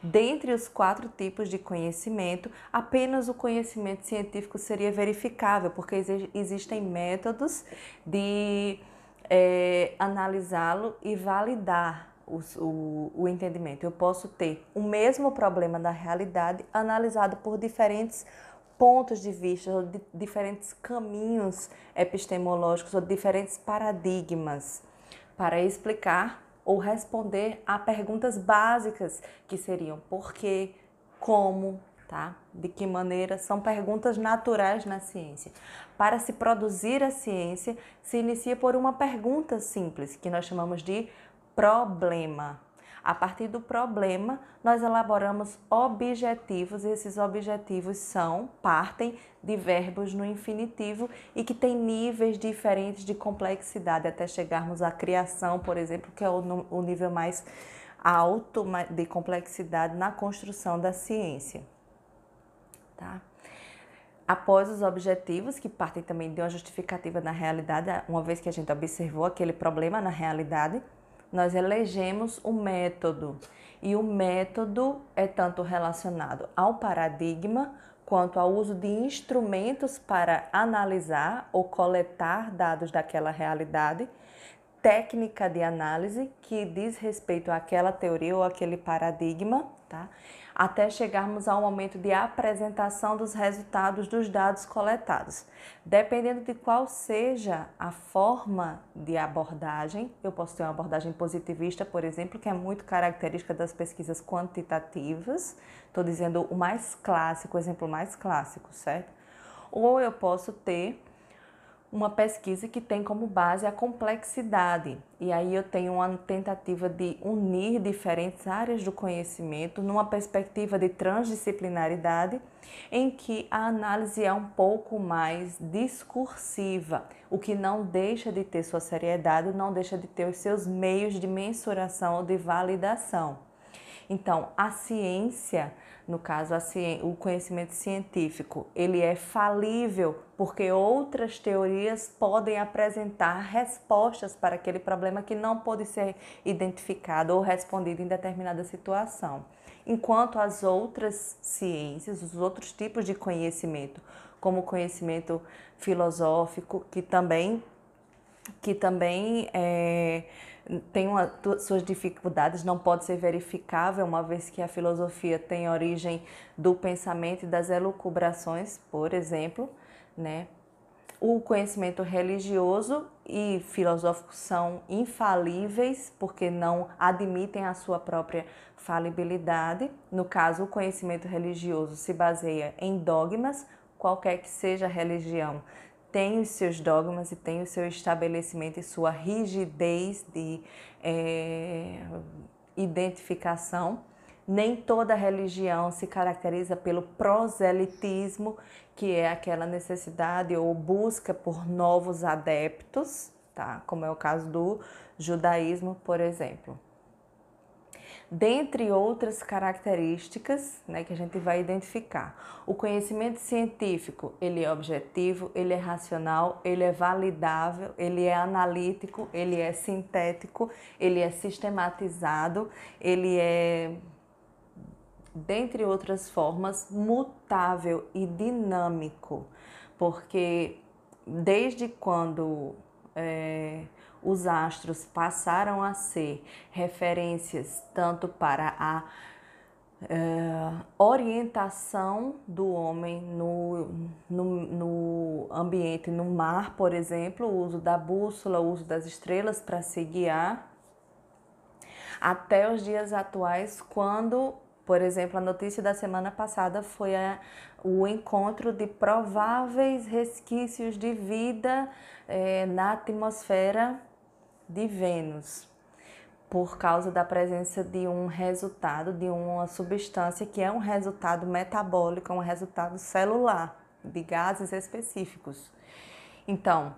Dentre 0.01 0.51
os 0.51 0.67
quatro 0.67 1.09
tipos 1.17 1.47
de 1.47 1.57
conhecimento, 1.57 2.51
apenas 2.73 3.29
o 3.29 3.33
conhecimento 3.33 4.05
científico 4.05 4.57
seria 4.57 4.91
verificável, 4.91 5.71
porque 5.71 5.95
existem 6.33 6.81
métodos 6.81 7.63
de 8.05 8.79
é, 9.29 9.93
analisá-lo 9.97 10.95
e 11.01 11.15
validar 11.15 12.12
o, 12.25 12.39
o, 12.57 13.11
o 13.15 13.27
entendimento. 13.27 13.83
Eu 13.83 13.91
posso 13.91 14.27
ter 14.27 14.65
o 14.73 14.81
mesmo 14.81 15.31
problema 15.31 15.79
da 15.79 15.91
realidade 15.91 16.65
analisado 16.73 17.37
por 17.37 17.57
diferentes 17.57 18.25
pontos 18.77 19.21
de 19.21 19.31
vista, 19.31 19.71
ou 19.71 19.83
de, 19.83 20.01
diferentes 20.13 20.73
caminhos 20.73 21.69
epistemológicos, 21.95 22.93
ou 22.93 23.01
diferentes 23.01 23.57
paradigmas 23.57 24.81
para 25.37 25.61
explicar 25.61 26.43
ou 26.65 26.77
responder 26.77 27.61
a 27.65 27.77
perguntas 27.77 28.37
básicas 28.37 29.21
que 29.47 29.57
seriam 29.57 29.99
por 30.09 30.33
quê, 30.33 30.71
como, 31.19 31.79
tá? 32.07 32.35
De 32.53 32.69
que 32.69 32.85
maneira 32.85 33.37
são 33.37 33.59
perguntas 33.59 34.17
naturais 34.17 34.85
na 34.85 34.99
ciência. 34.99 35.51
Para 35.97 36.19
se 36.19 36.33
produzir 36.33 37.03
a 37.03 37.11
ciência, 37.11 37.77
se 38.01 38.17
inicia 38.17 38.55
por 38.55 38.75
uma 38.75 38.93
pergunta 38.93 39.59
simples, 39.59 40.15
que 40.15 40.29
nós 40.29 40.45
chamamos 40.45 40.81
de 40.81 41.09
problema. 41.55 42.59
A 43.03 43.13
partir 43.13 43.49
do 43.49 43.59
problema, 43.59 44.39
nós 44.63 44.81
elaboramos 44.81 45.59
objetivos, 45.69 46.85
e 46.85 46.89
esses 46.89 47.17
objetivos 47.17 47.97
são, 47.97 48.49
partem 48.61 49.19
de 49.43 49.57
verbos 49.57 50.13
no 50.13 50.23
infinitivo 50.23 51.09
e 51.35 51.43
que 51.43 51.53
têm 51.53 51.75
níveis 51.75 52.39
diferentes 52.39 53.03
de 53.03 53.13
complexidade, 53.13 54.07
até 54.07 54.25
chegarmos 54.25 54.81
à 54.81 54.89
criação, 54.89 55.59
por 55.59 55.75
exemplo, 55.75 56.09
que 56.15 56.23
é 56.23 56.29
o, 56.29 56.81
nível 56.81 57.11
mais 57.11 57.45
alto 58.01 58.65
de 58.89 59.05
complexidade 59.05 59.97
na 59.97 60.09
construção 60.09 60.79
da 60.79 60.93
ciência. 60.93 61.61
Tá? 62.95 63.19
Após 64.25 64.69
os 64.69 64.81
objetivos, 64.81 65.59
que 65.59 65.67
partem 65.67 66.01
também 66.01 66.33
de 66.33 66.39
uma 66.39 66.49
justificativa 66.49 67.19
na 67.19 67.31
realidade, 67.31 67.91
uma 68.07 68.21
vez 68.21 68.39
que 68.39 68.47
a 68.47 68.53
gente 68.53 68.71
observou 68.71 69.25
aquele 69.25 69.51
problema 69.51 69.99
na 69.99 70.09
realidade, 70.09 70.81
nós 71.33 71.55
elegemos 71.55 72.39
o 72.43 72.53
método. 72.53 73.39
E 73.81 73.95
o 73.95 74.03
método 74.03 75.01
é 75.15 75.25
tanto 75.25 75.63
relacionado 75.63 76.47
ao 76.55 76.75
paradigma 76.75 77.73
quanto 78.05 78.39
ao 78.39 78.53
uso 78.53 78.75
de 78.75 78.87
instrumentos 78.87 79.97
para 79.97 80.47
analisar 80.53 81.49
ou 81.51 81.63
coletar 81.63 82.51
dados 82.51 82.91
daquela 82.91 83.31
realidade, 83.31 84.07
técnica 84.81 85.49
de 85.49 85.63
análise 85.63 86.29
que 86.41 86.65
diz 86.65 86.97
respeito 86.97 87.51
àquela 87.51 87.91
teoria 87.91 88.35
ou 88.35 88.43
aquele 88.43 88.77
paradigma, 88.77 89.65
tá? 89.89 90.09
Até 90.55 90.89
chegarmos 90.89 91.47
ao 91.47 91.61
momento 91.61 91.97
de 91.97 92.11
apresentação 92.11 93.17
dos 93.17 93.33
resultados 93.33 94.07
dos 94.07 94.29
dados 94.29 94.65
coletados. 94.65 95.45
Dependendo 95.85 96.41
de 96.41 96.53
qual 96.53 96.87
seja 96.87 97.67
a 97.79 97.91
forma 97.91 98.81
de 98.95 99.17
abordagem, 99.17 100.11
eu 100.23 100.31
posso 100.31 100.55
ter 100.55 100.63
uma 100.63 100.69
abordagem 100.69 101.11
positivista, 101.11 101.83
por 101.83 102.03
exemplo, 102.03 102.39
que 102.39 102.47
é 102.47 102.53
muito 102.53 102.83
característica 102.83 103.53
das 103.53 103.73
pesquisas 103.73 104.21
quantitativas. 104.21 105.55
Estou 105.87 106.03
dizendo 106.03 106.43
o 106.49 106.55
mais 106.55 106.95
clássico, 106.95 107.57
o 107.57 107.59
exemplo 107.59 107.87
mais 107.87 108.15
clássico, 108.15 108.69
certo? 108.71 109.11
Ou 109.71 109.99
eu 109.99 110.11
posso 110.11 110.51
ter 110.51 111.03
uma 111.93 112.09
pesquisa 112.09 112.67
que 112.67 112.81
tem 112.81 113.03
como 113.03 113.27
base 113.27 113.67
a 113.67 113.71
complexidade. 113.71 114.97
E 115.19 115.31
aí 115.31 115.53
eu 115.53 115.61
tenho 115.61 115.93
uma 115.93 116.17
tentativa 116.17 116.89
de 116.89 117.15
unir 117.21 117.79
diferentes 117.79 118.47
áreas 118.47 118.83
do 118.83 118.91
conhecimento 118.91 119.79
numa 119.79 120.03
perspectiva 120.03 120.79
de 120.79 120.89
transdisciplinaridade, 120.89 122.41
em 122.91 123.11
que 123.11 123.47
a 123.51 123.67
análise 123.67 124.25
é 124.25 124.33
um 124.33 124.45
pouco 124.45 124.97
mais 124.97 125.55
discursiva, 125.59 127.05
o 127.29 127.37
que 127.37 127.53
não 127.53 127.83
deixa 127.85 128.31
de 128.31 128.43
ter 128.43 128.63
sua 128.63 128.79
seriedade, 128.79 129.55
não 129.55 129.71
deixa 129.71 129.95
de 129.95 130.07
ter 130.07 130.27
os 130.27 130.37
seus 130.37 130.65
meios 130.65 131.19
de 131.19 131.27
mensuração 131.27 132.15
ou 132.15 132.23
de 132.23 132.37
validação. 132.37 133.37
Então, 134.09 134.49
a 134.57 134.71
ciência 134.71 135.71
no 136.07 136.19
caso 136.19 136.53
o 137.01 137.15
conhecimento 137.15 137.71
científico, 137.71 138.67
ele 138.75 139.01
é 139.01 139.15
falível 139.15 140.19
porque 140.35 140.71
outras 140.71 141.39
teorias 141.39 142.13
podem 142.19 142.59
apresentar 142.59 143.39
respostas 143.39 144.35
para 144.35 144.55
aquele 144.55 144.79
problema 144.79 145.21
que 145.21 145.35
não 145.35 145.59
pode 145.59 145.85
ser 145.85 146.15
identificado 146.43 147.33
ou 147.33 147.41
respondido 147.41 148.01
em 148.01 148.07
determinada 148.07 148.63
situação. 148.63 149.45
Enquanto 149.85 150.39
as 150.39 150.63
outras 150.63 151.37
ciências, 151.41 152.21
os 152.21 152.37
outros 152.37 152.71
tipos 152.71 153.05
de 153.05 153.13
conhecimento, 153.13 154.01
como 154.39 154.59
o 154.59 154.63
conhecimento 154.63 155.41
filosófico, 155.77 156.85
que 156.91 157.01
também 157.01 157.63
que 158.61 158.73
também 158.73 159.49
é, 159.53 160.23
tem 160.91 161.07
uma, 161.07 161.31
suas 161.59 161.83
dificuldades, 161.83 162.63
não 162.63 162.77
pode 162.77 163.05
ser 163.05 163.17
verificável, 163.17 164.05
uma 164.05 164.23
vez 164.23 164.49
que 164.49 164.61
a 164.61 164.67
filosofia 164.67 165.37
tem 165.37 165.69
origem 165.69 166.23
do 166.57 166.73
pensamento 166.73 167.43
e 167.43 167.47
das 167.47 167.69
elucubrações, 167.69 168.79
por 168.89 169.13
exemplo, 169.13 169.69
né? 170.17 170.47
O 171.19 171.39
conhecimento 171.39 172.03
religioso 172.03 173.07
e 173.25 173.63
filosófico 173.69 174.35
são 174.35 174.81
infalíveis 174.89 176.11
porque 176.19 176.49
não 176.49 176.89
admitem 176.99 177.65
a 177.65 177.73
sua 177.73 177.97
própria 177.97 178.45
falibilidade. 178.75 179.89
No 180.11 180.25
caso, 180.25 180.63
o 180.63 180.67
conhecimento 180.67 181.25
religioso 181.25 181.95
se 181.95 182.13
baseia 182.13 182.73
em 182.77 182.97
dogmas, 182.97 183.65
qualquer 183.97 184.39
que 184.39 184.49
seja 184.49 184.85
a 184.85 184.89
religião, 184.89 185.61
tem 186.13 186.39
os 186.39 186.49
seus 186.49 186.79
dogmas 186.79 187.31
e 187.31 187.35
tem 187.35 187.63
o 187.63 187.65
seu 187.65 187.87
estabelecimento 187.87 188.79
e 188.79 188.83
sua 188.83 189.09
rigidez 189.09 190.23
de 190.31 190.61
é, 191.03 192.01
identificação, 192.77 194.01
Nem 194.45 194.75
toda 194.75 195.15
religião 195.15 195.89
se 195.89 196.05
caracteriza 196.05 196.75
pelo 196.75 197.01
proselitismo, 197.01 198.57
que 198.93 199.11
é 199.15 199.29
aquela 199.29 199.65
necessidade 199.65 200.55
ou 200.55 200.73
busca 200.75 201.33
por 201.33 201.65
novos 201.67 202.25
adeptos, 202.25 203.31
tá? 203.55 203.81
Como 203.87 204.03
é 204.03 204.11
o 204.11 204.15
caso 204.15 204.45
do 204.51 204.81
judaísmo, 205.17 205.95
por 206.03 206.19
exemplo 206.19 206.77
dentre 208.33 208.91
outras 208.91 209.43
características 209.43 210.81
né, 210.87 211.03
que 211.03 211.13
a 211.13 211.15
gente 211.15 211.37
vai 211.37 211.59
identificar. 211.59 212.63
O 212.65 212.73
conhecimento 212.73 213.37
científico, 213.37 214.33
ele 214.41 214.63
é 214.63 214.71
objetivo, 214.71 215.51
ele 215.53 215.71
é 215.71 215.77
racional, 215.77 216.59
ele 216.65 216.83
é 216.83 216.91
validável, 216.91 217.91
ele 217.95 218.23
é 218.23 218.33
analítico, 218.33 219.29
ele 219.31 219.61
é 219.61 219.71
sintético, 219.71 220.71
ele 220.99 221.19
é 221.19 221.29
sistematizado, 221.29 222.71
ele 222.99 223.37
é, 223.37 223.93
dentre 225.35 225.85
outras 225.85 226.27
formas, 226.27 226.89
mutável 226.89 228.07
e 228.15 228.25
dinâmico, 228.25 229.45
porque 229.95 230.79
desde 231.27 231.87
quando 231.87 232.73
é, 233.15 233.83
os 234.21 234.47
astros 234.47 235.05
passaram 235.05 235.83
a 235.83 235.93
ser 235.93 236.43
referências 236.71 237.83
tanto 237.93 238.27
para 238.27 238.73
a 238.79 239.03
uh, 240.03 240.85
orientação 240.97 242.35
do 242.47 242.71
homem 242.71 243.21
no, 243.21 244.09
no, 244.29 244.43
no, 244.65 245.47
ambiente, 245.51 246.09
no 246.09 246.25
mar, 246.25 246.75
por 246.75 246.93
exemplo, 246.93 247.47
o 247.47 247.59
uso 247.63 247.79
da 247.79 247.97
bússola, 247.97 248.59
o 248.59 248.71
uso 248.71 248.85
das 248.85 249.05
estrelas 249.05 249.61
para 249.61 249.81
se 249.81 250.03
guiar, 250.03 250.71
até 252.19 252.71
os 252.71 252.83
dias 252.83 253.11
atuais, 253.11 253.81
quando, 253.81 254.53
por 254.85 255.01
exemplo, 255.01 255.37
a 255.37 255.41
notícia 255.41 255.81
da 255.81 255.93
semana 255.93 256.29
passada 256.29 256.83
foi 256.83 257.15
a, 257.15 257.39
o 257.83 258.05
encontro 258.05 258.73
de 258.73 258.85
prováveis 258.85 260.05
resquícios 260.05 260.97
de 260.97 261.13
vida 261.13 261.89
eh, 262.27 262.65
na 262.65 262.91
atmosfera 262.91 263.99
de 264.67 264.87
Vênus, 264.87 265.67
por 266.49 266.77
causa 266.77 267.11
da 267.11 267.23
presença 267.23 267.83
de 267.83 268.07
um 268.07 268.27
resultado, 268.27 269.13
de 269.13 269.29
uma 269.29 269.67
substância 269.67 270.45
que 270.45 270.61
é 270.61 270.71
um 270.71 270.79
resultado 270.79 271.45
metabólico, 271.45 272.31
é 272.31 272.35
um 272.35 272.39
resultado 272.39 272.97
celular, 272.97 273.79
de 274.03 274.21
gases 274.21 274.73
específicos. 274.73 275.71
Então, 276.45 276.93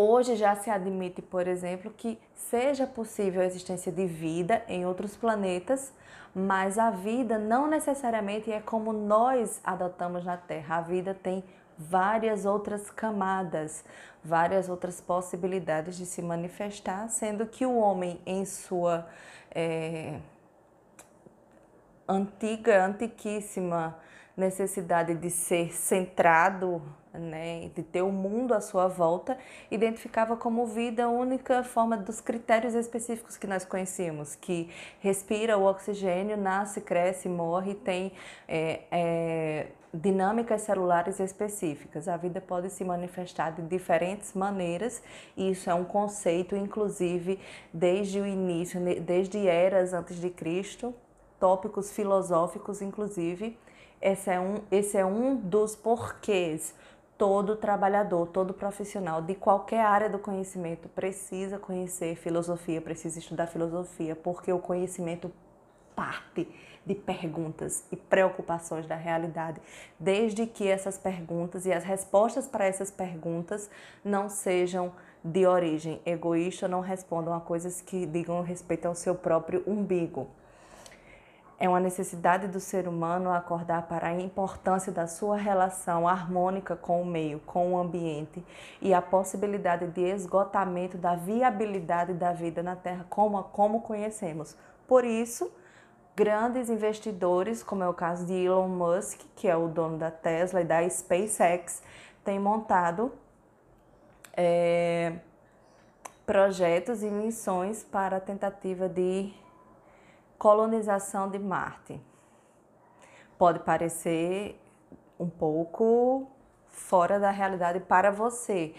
hoje 0.00 0.36
já 0.36 0.54
se 0.54 0.70
admite, 0.70 1.20
por 1.20 1.48
exemplo, 1.48 1.92
que 1.96 2.20
seja 2.32 2.86
possível 2.86 3.42
a 3.42 3.44
existência 3.44 3.90
de 3.90 4.06
vida 4.06 4.62
em 4.68 4.86
outros 4.86 5.16
planetas, 5.16 5.92
mas 6.32 6.78
a 6.78 6.88
vida 6.88 7.36
não 7.36 7.66
necessariamente 7.66 8.52
é 8.52 8.60
como 8.60 8.92
nós 8.92 9.60
adotamos 9.64 10.24
na 10.24 10.36
Terra. 10.36 10.76
A 10.76 10.80
vida 10.82 11.14
tem 11.14 11.42
várias 11.76 12.44
outras 12.44 12.90
camadas, 12.90 13.84
várias 14.22 14.68
outras 14.68 15.00
possibilidades 15.00 15.96
de 15.96 16.06
se 16.06 16.22
manifestar, 16.22 17.08
sendo 17.08 17.44
que 17.44 17.66
o 17.66 17.76
homem, 17.76 18.20
em 18.24 18.44
sua 18.44 19.04
é, 19.50 20.20
antiga, 22.06 22.86
antiquíssima 22.86 23.98
necessidade 24.36 25.16
de 25.16 25.28
ser 25.28 25.74
centrado, 25.74 26.80
né, 27.18 27.70
de 27.74 27.82
ter 27.82 28.02
o 28.02 28.12
mundo 28.12 28.54
à 28.54 28.60
sua 28.60 28.88
volta, 28.88 29.36
identificava 29.70 30.36
como 30.36 30.66
vida 30.66 31.04
a 31.04 31.08
única 31.08 31.62
forma 31.62 31.96
dos 31.96 32.20
critérios 32.20 32.74
específicos 32.74 33.36
que 33.36 33.46
nós 33.46 33.64
conhecíamos, 33.64 34.34
que 34.34 34.70
respira 35.00 35.58
o 35.58 35.64
oxigênio, 35.64 36.36
nasce, 36.36 36.80
cresce, 36.80 37.28
morre, 37.28 37.74
tem 37.74 38.12
é, 38.46 38.82
é, 38.90 39.66
dinâmicas 39.92 40.62
celulares 40.62 41.18
específicas. 41.20 42.08
A 42.08 42.16
vida 42.16 42.40
pode 42.40 42.70
se 42.70 42.84
manifestar 42.84 43.50
de 43.50 43.62
diferentes 43.62 44.34
maneiras, 44.34 45.02
e 45.36 45.50
isso 45.50 45.68
é 45.70 45.74
um 45.74 45.84
conceito, 45.84 46.56
inclusive, 46.56 47.38
desde 47.72 48.20
o 48.20 48.26
início, 48.26 48.80
desde 49.00 49.46
eras 49.46 49.92
antes 49.92 50.20
de 50.20 50.30
Cristo, 50.30 50.94
tópicos 51.38 51.92
filosóficos, 51.92 52.82
inclusive, 52.82 53.56
esse 54.00 54.30
é 54.30 54.38
um, 54.38 54.56
esse 54.70 54.96
é 54.96 55.04
um 55.04 55.36
dos 55.36 55.74
porquês. 55.74 56.74
Todo 57.18 57.56
trabalhador, 57.56 58.28
todo 58.28 58.54
profissional 58.54 59.20
de 59.20 59.34
qualquer 59.34 59.80
área 59.80 60.08
do 60.08 60.20
conhecimento 60.20 60.88
precisa 60.88 61.58
conhecer 61.58 62.14
filosofia, 62.14 62.80
precisa 62.80 63.18
estudar 63.18 63.48
filosofia, 63.48 64.14
porque 64.14 64.52
o 64.52 64.60
conhecimento 64.60 65.30
parte 65.96 66.48
de 66.86 66.94
perguntas 66.94 67.84
e 67.90 67.96
preocupações 67.96 68.86
da 68.86 68.94
realidade, 68.94 69.60
desde 69.98 70.46
que 70.46 70.68
essas 70.68 70.96
perguntas 70.96 71.66
e 71.66 71.72
as 71.72 71.82
respostas 71.82 72.46
para 72.46 72.66
essas 72.66 72.88
perguntas 72.88 73.68
não 74.04 74.28
sejam 74.28 74.92
de 75.24 75.44
origem 75.44 76.00
egoísta, 76.06 76.68
não 76.68 76.80
respondam 76.80 77.34
a 77.34 77.40
coisas 77.40 77.80
que 77.80 78.06
digam 78.06 78.40
respeito 78.42 78.86
ao 78.86 78.94
seu 78.94 79.16
próprio 79.16 79.64
umbigo. 79.66 80.28
É 81.60 81.68
uma 81.68 81.80
necessidade 81.80 82.46
do 82.46 82.60
ser 82.60 82.86
humano 82.86 83.32
acordar 83.32 83.82
para 83.88 84.08
a 84.08 84.20
importância 84.20 84.92
da 84.92 85.08
sua 85.08 85.36
relação 85.36 86.06
harmônica 86.06 86.76
com 86.76 87.02
o 87.02 87.04
meio, 87.04 87.40
com 87.40 87.72
o 87.72 87.78
ambiente 87.78 88.44
e 88.80 88.94
a 88.94 89.02
possibilidade 89.02 89.88
de 89.88 90.02
esgotamento 90.02 90.96
da 90.96 91.16
viabilidade 91.16 92.12
da 92.12 92.32
vida 92.32 92.62
na 92.62 92.76
Terra 92.76 93.04
como, 93.10 93.42
como 93.42 93.80
conhecemos. 93.80 94.56
Por 94.86 95.04
isso, 95.04 95.50
grandes 96.14 96.70
investidores, 96.70 97.60
como 97.62 97.82
é 97.82 97.88
o 97.88 97.94
caso 97.94 98.24
de 98.24 98.34
Elon 98.34 98.68
Musk, 98.68 99.20
que 99.34 99.48
é 99.48 99.56
o 99.56 99.66
dono 99.66 99.98
da 99.98 100.12
Tesla 100.12 100.60
e 100.60 100.64
da 100.64 100.88
SpaceX, 100.88 101.82
têm 102.24 102.38
montado 102.38 103.12
é, 104.36 105.14
projetos 106.24 107.02
e 107.02 107.10
missões 107.10 107.82
para 107.82 108.18
a 108.18 108.20
tentativa 108.20 108.88
de 108.88 109.32
colonização 110.38 111.28
de 111.28 111.38
Marte. 111.38 112.00
Pode 113.36 113.60
parecer 113.60 114.60
um 115.18 115.28
pouco 115.28 116.28
fora 116.66 117.18
da 117.18 117.30
realidade 117.30 117.80
para 117.80 118.10
você, 118.10 118.74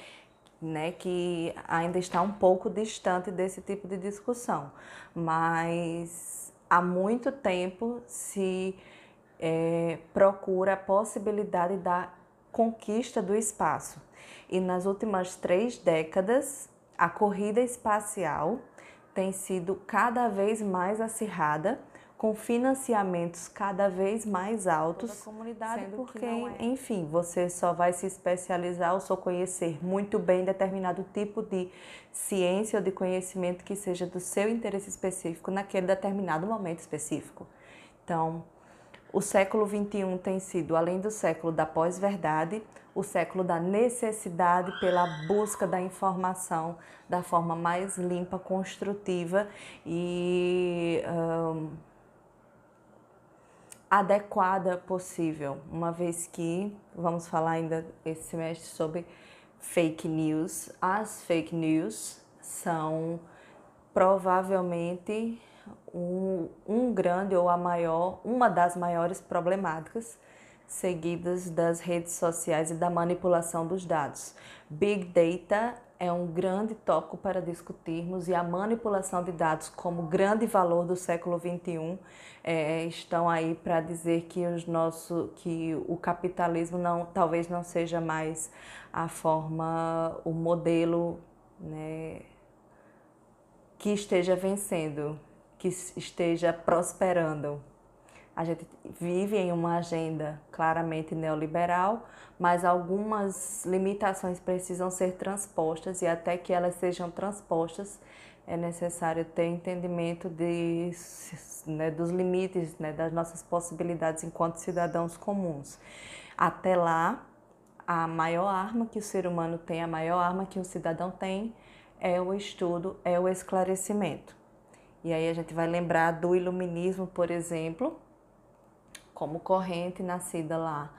né, 0.61 0.91
que 0.91 1.53
ainda 1.67 1.99
está 1.99 2.21
um 2.21 2.31
pouco 2.31 2.69
distante 2.69 3.31
desse 3.31 3.61
tipo 3.61 3.87
de 3.87 3.97
discussão, 3.97 4.71
mas 5.13 6.53
há 6.69 6.81
muito 6.81 7.31
tempo 7.31 8.01
se 8.05 8.77
é, 9.39 9.99
procura 10.13 10.73
a 10.73 10.77
possibilidade 10.77 11.77
da 11.77 12.09
conquista 12.51 13.21
do 13.21 13.35
espaço. 13.35 14.01
E 14.49 14.59
nas 14.59 14.85
últimas 14.85 15.35
três 15.35 15.77
décadas, 15.77 16.69
a 16.97 17.07
corrida 17.09 17.61
espacial 17.61 18.59
tem 19.13 19.31
sido 19.31 19.75
cada 19.87 20.27
vez 20.27 20.61
mais 20.61 21.01
acirrada, 21.01 21.79
com 22.19 22.35
financiamentos 22.35 23.47
cada 23.47 23.87
vez 23.87 24.25
mais 24.25 24.67
altos, 24.67 25.21
comunidade 25.21 25.85
porque, 25.95 26.25
é. 26.25 26.65
enfim, 26.65 27.07
você 27.09 27.49
só 27.49 27.71
vai 27.71 27.93
se 27.93 28.05
especializar 28.05 28.93
ou 28.93 28.99
só 28.99 29.15
conhecer 29.15 29.79
muito 29.81 30.19
bem 30.19 30.43
determinado 30.43 31.05
tipo 31.13 31.41
de 31.41 31.71
ciência 32.11 32.79
ou 32.79 32.83
de 32.83 32.91
conhecimento 32.91 33.63
que 33.63 33.73
seja 33.73 34.05
do 34.05 34.19
seu 34.19 34.49
interesse 34.49 34.89
específico 34.89 35.49
naquele 35.49 35.87
determinado 35.87 36.45
momento 36.45 36.79
específico. 36.79 37.47
Então, 38.03 38.43
o 39.11 39.21
século 39.21 39.67
XXI 39.67 40.17
tem 40.21 40.39
sido, 40.39 40.75
além 40.75 40.99
do 40.99 41.09
século 41.09 41.51
da 41.51 41.65
pós-verdade, 41.65 42.61
o 42.93 43.03
século 43.03 43.43
da 43.43 43.59
necessidade 43.59 44.71
pela 44.79 45.05
busca 45.27 45.65
da 45.65 45.79
informação 45.81 46.77
da 47.07 47.23
forma 47.23 47.55
mais 47.55 47.97
limpa, 47.97 48.37
construtiva 48.37 49.47
e 49.85 51.01
um, 51.07 51.69
adequada 53.89 54.77
possível, 54.77 55.57
uma 55.71 55.91
vez 55.91 56.27
que 56.27 56.75
vamos 56.95 57.27
falar 57.27 57.51
ainda 57.51 57.85
esse 58.05 58.23
semestre 58.23 58.67
sobre 58.67 59.05
fake 59.59 60.07
news. 60.07 60.69
As 60.81 61.23
fake 61.23 61.55
news 61.55 62.21
são 62.41 63.19
provavelmente 63.93 65.41
um, 65.93 66.49
um 66.67 66.93
grande 66.93 67.35
ou 67.35 67.49
a 67.49 67.57
maior, 67.57 68.19
uma 68.23 68.49
das 68.49 68.75
maiores 68.75 69.19
problemáticas 69.21 70.17
seguidas 70.67 71.49
das 71.49 71.79
redes 71.79 72.13
sociais 72.13 72.69
e 72.69 72.75
da 72.75 72.89
manipulação 72.89 73.65
dos 73.65 73.85
dados. 73.85 74.35
Big 74.69 75.05
Data 75.05 75.75
é 75.99 76.11
um 76.11 76.27
grande 76.27 76.75
tópico 76.75 77.17
para 77.17 77.41
discutirmos 77.41 78.27
e 78.29 78.35
a 78.35 78.43
manipulação 78.43 79.23
de 79.23 79.31
dados 79.31 79.67
como 79.67 80.03
grande 80.03 80.45
valor 80.45 80.85
do 80.85 80.95
século 80.95 81.37
XXI 81.39 81.97
é, 82.43 82.85
estão 82.85 83.27
aí 83.27 83.55
para 83.55 83.81
dizer 83.81 84.27
que, 84.29 84.45
os 84.45 84.65
nosso, 84.65 85.31
que 85.37 85.75
o 85.87 85.97
capitalismo 85.97 86.77
não, 86.77 87.05
talvez 87.07 87.49
não 87.49 87.63
seja 87.63 87.99
mais 87.99 88.49
a 88.93 89.09
forma, 89.09 90.21
o 90.23 90.31
modelo 90.31 91.19
né, 91.59 92.21
que 93.77 93.91
esteja 93.91 94.35
vencendo 94.35 95.19
que 95.59 95.67
esteja 95.67 96.51
prosperando. 96.51 97.61
A 98.35 98.45
gente 98.45 98.65
vive 98.99 99.37
em 99.37 99.51
uma 99.51 99.77
agenda 99.77 100.41
claramente 100.49 101.13
neoliberal, 101.13 102.07
mas 102.39 102.63
algumas 102.63 103.65
limitações 103.65 104.39
precisam 104.39 104.89
ser 104.89 105.17
transpostas 105.17 106.01
e 106.01 106.07
até 106.07 106.37
que 106.37 106.53
elas 106.53 106.75
sejam 106.75 107.11
transpostas 107.11 107.99
é 108.47 108.57
necessário 108.57 109.23
ter 109.23 109.45
entendimento 109.45 110.27
de, 110.27 110.89
né, 111.67 111.91
dos 111.91 112.09
limites 112.09 112.75
né, 112.79 112.91
das 112.91 113.13
nossas 113.13 113.43
possibilidades 113.43 114.23
enquanto 114.23 114.55
cidadãos 114.55 115.15
comuns. 115.15 115.77
Até 116.35 116.75
lá, 116.75 117.23
a 117.85 118.07
maior 118.07 118.47
arma 118.47 118.87
que 118.87 118.97
o 118.97 119.03
ser 119.03 119.27
humano 119.27 119.59
tem, 119.59 119.83
a 119.83 119.87
maior 119.87 120.17
arma 120.19 120.47
que 120.47 120.57
um 120.57 120.63
cidadão 120.63 121.11
tem 121.11 121.53
é 121.99 122.19
o 122.19 122.33
estudo, 122.33 122.97
é 123.03 123.19
o 123.19 123.27
esclarecimento. 123.27 124.38
E 125.03 125.13
aí 125.13 125.29
a 125.29 125.33
gente 125.33 125.53
vai 125.53 125.67
lembrar 125.67 126.11
do 126.11 126.35
iluminismo, 126.35 127.07
por 127.07 127.31
exemplo, 127.31 127.99
como 129.13 129.39
corrente 129.39 130.03
nascida 130.03 130.57
lá, 130.57 130.91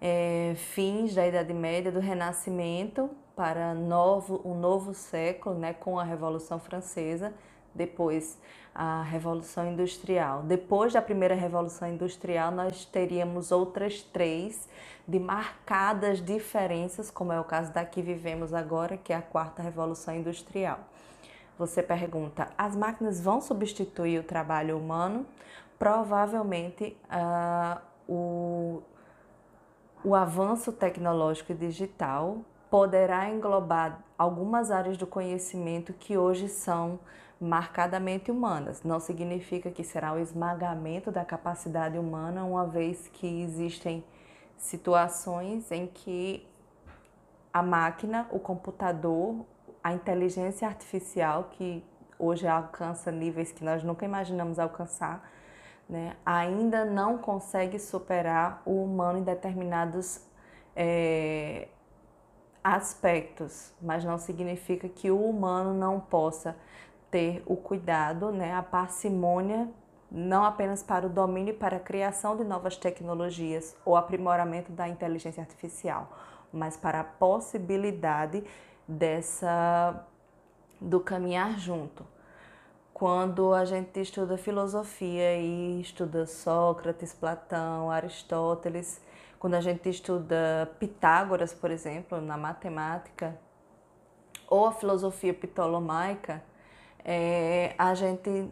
é, 0.00 0.54
fins 0.56 1.14
da 1.14 1.26
Idade 1.26 1.52
Média, 1.52 1.90
do 1.90 2.00
Renascimento 2.00 3.10
para 3.34 3.74
novo, 3.74 4.40
um 4.44 4.54
novo 4.54 4.92
século, 4.92 5.56
né, 5.56 5.72
com 5.72 5.98
a 5.98 6.04
Revolução 6.04 6.58
Francesa, 6.58 7.32
depois 7.74 8.38
a 8.74 9.02
Revolução 9.02 9.66
Industrial. 9.70 10.42
Depois 10.42 10.92
da 10.92 11.02
primeira 11.02 11.34
Revolução 11.34 11.88
Industrial, 11.88 12.50
nós 12.50 12.84
teríamos 12.84 13.50
outras 13.50 14.02
três 14.02 14.68
de 15.06 15.18
marcadas 15.18 16.24
diferenças, 16.24 17.10
como 17.10 17.32
é 17.32 17.40
o 17.40 17.44
caso 17.44 17.72
da 17.72 17.84
que 17.84 18.00
vivemos 18.00 18.54
agora, 18.54 18.96
que 18.96 19.12
é 19.12 19.16
a 19.16 19.22
quarta 19.22 19.62
Revolução 19.62 20.14
Industrial. 20.14 20.78
Você 21.60 21.80
pergunta: 21.80 22.48
as 22.58 22.74
máquinas 22.74 23.20
vão 23.20 23.40
substituir 23.40 24.18
o 24.18 24.24
trabalho 24.24 24.76
humano? 24.76 25.24
provavelmente 25.80 26.94
uh, 27.08 27.80
o, 28.06 28.82
o 30.04 30.14
avanço 30.14 30.70
tecnológico 30.70 31.52
e 31.52 31.54
digital 31.54 32.42
poderá 32.70 33.30
englobar 33.30 33.98
algumas 34.18 34.70
áreas 34.70 34.98
do 34.98 35.06
conhecimento 35.06 35.94
que 35.94 36.18
hoje 36.18 36.50
são 36.50 37.00
marcadamente 37.40 38.30
humanas. 38.30 38.82
Não 38.82 39.00
significa 39.00 39.70
que 39.70 39.82
será 39.82 40.12
o 40.12 40.18
esmagamento 40.18 41.10
da 41.10 41.24
capacidade 41.24 41.96
humana, 41.96 42.44
uma 42.44 42.66
vez 42.66 43.08
que 43.08 43.40
existem 43.40 44.04
situações 44.58 45.72
em 45.72 45.86
que 45.86 46.46
a 47.50 47.62
máquina, 47.62 48.28
o 48.30 48.38
computador, 48.38 49.46
a 49.82 49.92
inteligência 49.92 50.66
artificial, 50.68 51.48
que 51.52 51.84
hoje 52.18 52.46
alcança 52.46 53.10
níveis 53.10 53.50
que 53.50 53.64
nós 53.64 53.82
nunca 53.82 54.04
imaginamos 54.04 54.58
alcançar, 54.58 55.28
né, 55.88 56.16
ainda 56.24 56.84
não 56.84 57.18
consegue 57.18 57.78
superar 57.78 58.62
o 58.64 58.84
humano 58.84 59.18
em 59.18 59.22
determinados 59.24 60.24
é, 60.76 61.68
aspectos, 62.62 63.72
mas 63.80 64.04
não 64.04 64.18
significa 64.18 64.88
que 64.88 65.10
o 65.10 65.18
humano 65.18 65.74
não 65.74 65.98
possa 65.98 66.56
ter 67.10 67.42
o 67.46 67.56
cuidado, 67.56 68.30
né, 68.30 68.54
a 68.54 68.62
parcimônia, 68.62 69.68
não 70.10 70.44
apenas 70.44 70.82
para 70.82 71.06
o 71.06 71.08
domínio 71.08 71.52
e 71.52 71.56
para 71.56 71.76
a 71.76 71.80
criação 71.80 72.36
de 72.36 72.44
novas 72.44 72.76
tecnologias 72.76 73.76
ou 73.84 73.96
aprimoramento 73.96 74.72
da 74.72 74.88
inteligência 74.88 75.40
artificial, 75.40 76.10
mas 76.52 76.76
para 76.76 77.00
a 77.00 77.04
possibilidade 77.04 78.44
dessa 78.90 80.04
do 80.80 81.00
caminhar 81.00 81.58
junto. 81.58 82.04
Quando 82.92 83.54
a 83.54 83.64
gente 83.64 84.00
estuda 84.00 84.36
filosofia 84.36 85.36
e 85.36 85.80
estuda 85.80 86.26
Sócrates, 86.26 87.14
Platão, 87.14 87.90
Aristóteles, 87.90 89.00
quando 89.38 89.54
a 89.54 89.60
gente 89.60 89.88
estuda 89.88 90.70
Pitágoras, 90.78 91.54
por 91.54 91.70
exemplo, 91.70 92.20
na 92.20 92.36
matemática, 92.36 93.38
ou 94.48 94.66
a 94.66 94.72
filosofia 94.72 95.32
ptolomaica, 95.32 96.42
é, 97.04 97.74
a 97.78 97.94
gente 97.94 98.50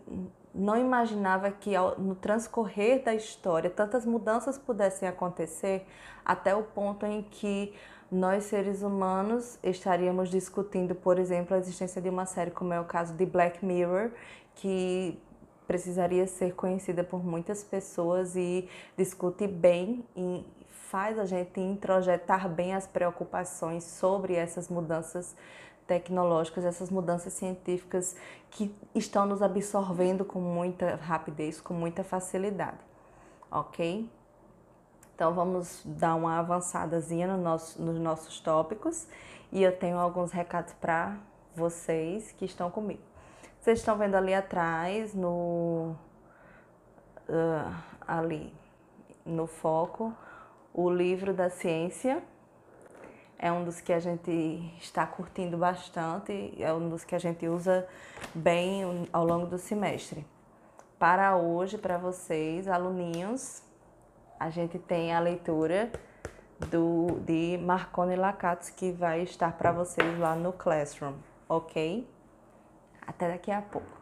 não 0.55 0.79
imaginava 0.79 1.51
que 1.51 1.73
no 1.99 2.15
transcorrer 2.15 3.05
da 3.05 3.15
história 3.15 3.69
tantas 3.69 4.07
mudanças 4.07 4.57
pudessem 4.57 5.09
acontecer 5.09 5.87
até 6.25 6.55
o 6.55 6.63
ponto 6.63 7.05
em 7.05 7.23
que 7.23 7.75
nós 8.11 8.45
seres 8.45 8.83
humanos 8.83 9.59
estaríamos 9.63 10.31
discutindo, 10.31 10.95
por 10.95 11.19
exemplo, 11.19 11.55
a 11.55 11.59
existência 11.59 12.01
de 12.01 12.09
uma 12.09 12.25
série 12.25 12.51
como 12.51 12.73
é 12.73 12.81
o 12.81 12.85
caso 12.85 13.13
de 13.15 13.27
Black 13.27 13.65
Mirror, 13.65 14.11
que 14.55 15.19
precisaria 15.67 16.27
ser 16.27 16.55
conhecida 16.55 17.05
por 17.05 17.23
muitas 17.23 17.63
pessoas 17.63 18.35
e 18.35 18.67
discute 18.97 19.47
bem 19.47 20.03
e 20.17 20.45
faz 20.89 21.19
a 21.19 21.27
gente 21.27 21.61
introjetar 21.61 22.49
bem 22.49 22.75
as 22.75 22.87
preocupações 22.87 23.85
sobre 23.85 24.35
essas 24.35 24.71
mudanças 24.71 25.37
tecnológicas, 25.87 26.65
essas 26.65 26.91
mudanças 26.91 27.35
científicas 27.35 28.17
que 28.51 28.75
estão 28.95 29.27
nos 29.27 29.43
absorvendo 29.43 30.25
com 30.25 30.41
muita 30.41 30.97
rapidez, 30.97 31.61
com 31.61 31.75
muita 31.75 32.03
facilidade, 32.03 32.79
ok? 33.51 34.09
Então 35.19 35.35
vamos 35.35 35.83
dar 35.85 36.15
uma 36.15 36.39
avançadazinha 36.39 37.27
no 37.27 37.43
nosso, 37.43 37.83
nos 37.83 37.99
nossos 37.99 38.39
tópicos 38.39 39.09
e 39.51 39.61
eu 39.65 39.77
tenho 39.77 39.99
alguns 39.99 40.31
recados 40.31 40.73
para 40.75 41.17
vocês 41.57 42.31
que 42.31 42.45
estão 42.45 42.71
comigo. 42.71 43.03
Vocês 43.59 43.81
estão 43.81 43.99
vendo 43.99 44.15
ali 44.15 44.33
atrás, 44.33 45.15
no 45.15 45.97
uh, 47.29 47.75
ali 48.07 48.55
no 49.27 49.49
foco, 49.49 50.15
o 50.73 50.89
livro 50.89 51.35
da 51.35 51.51
ciência. 51.51 52.23
É 53.37 53.51
um 53.51 53.65
dos 53.65 53.81
que 53.81 53.93
a 53.93 53.99
gente 53.99 54.31
está 54.79 55.05
curtindo 55.05 55.59
bastante, 55.59 56.55
é 56.63 56.73
um 56.73 56.89
dos 56.89 57.03
que 57.03 57.17
a 57.17 57.19
gente 57.19 57.49
usa 57.49 57.89
bem 58.33 59.09
ao 59.13 59.27
longo 59.27 59.47
do 59.47 59.59
semestre. 59.59 60.25
Para 60.97 61.37
hoje, 61.37 61.77
para 61.77 61.99
vocês, 61.99 62.69
aluninhos, 62.69 63.67
a 64.39 64.51
gente 64.51 64.79
tem 64.79 65.15
a 65.15 65.21
leitura 65.21 65.91
do 66.71 67.21
de 67.25 67.59
Marconi 67.59 68.17
Lacatos, 68.17 68.71
que 68.71 68.93
vai 68.93 69.23
estar 69.23 69.53
para 69.53 69.73
vocês 69.73 70.19
lá 70.19 70.35
no 70.35 70.53
Classroom, 70.53 71.15
ok? 71.49 72.09
Até 73.07 73.29
daqui 73.29 73.51
a 73.51 73.63
pouco. 73.63 73.99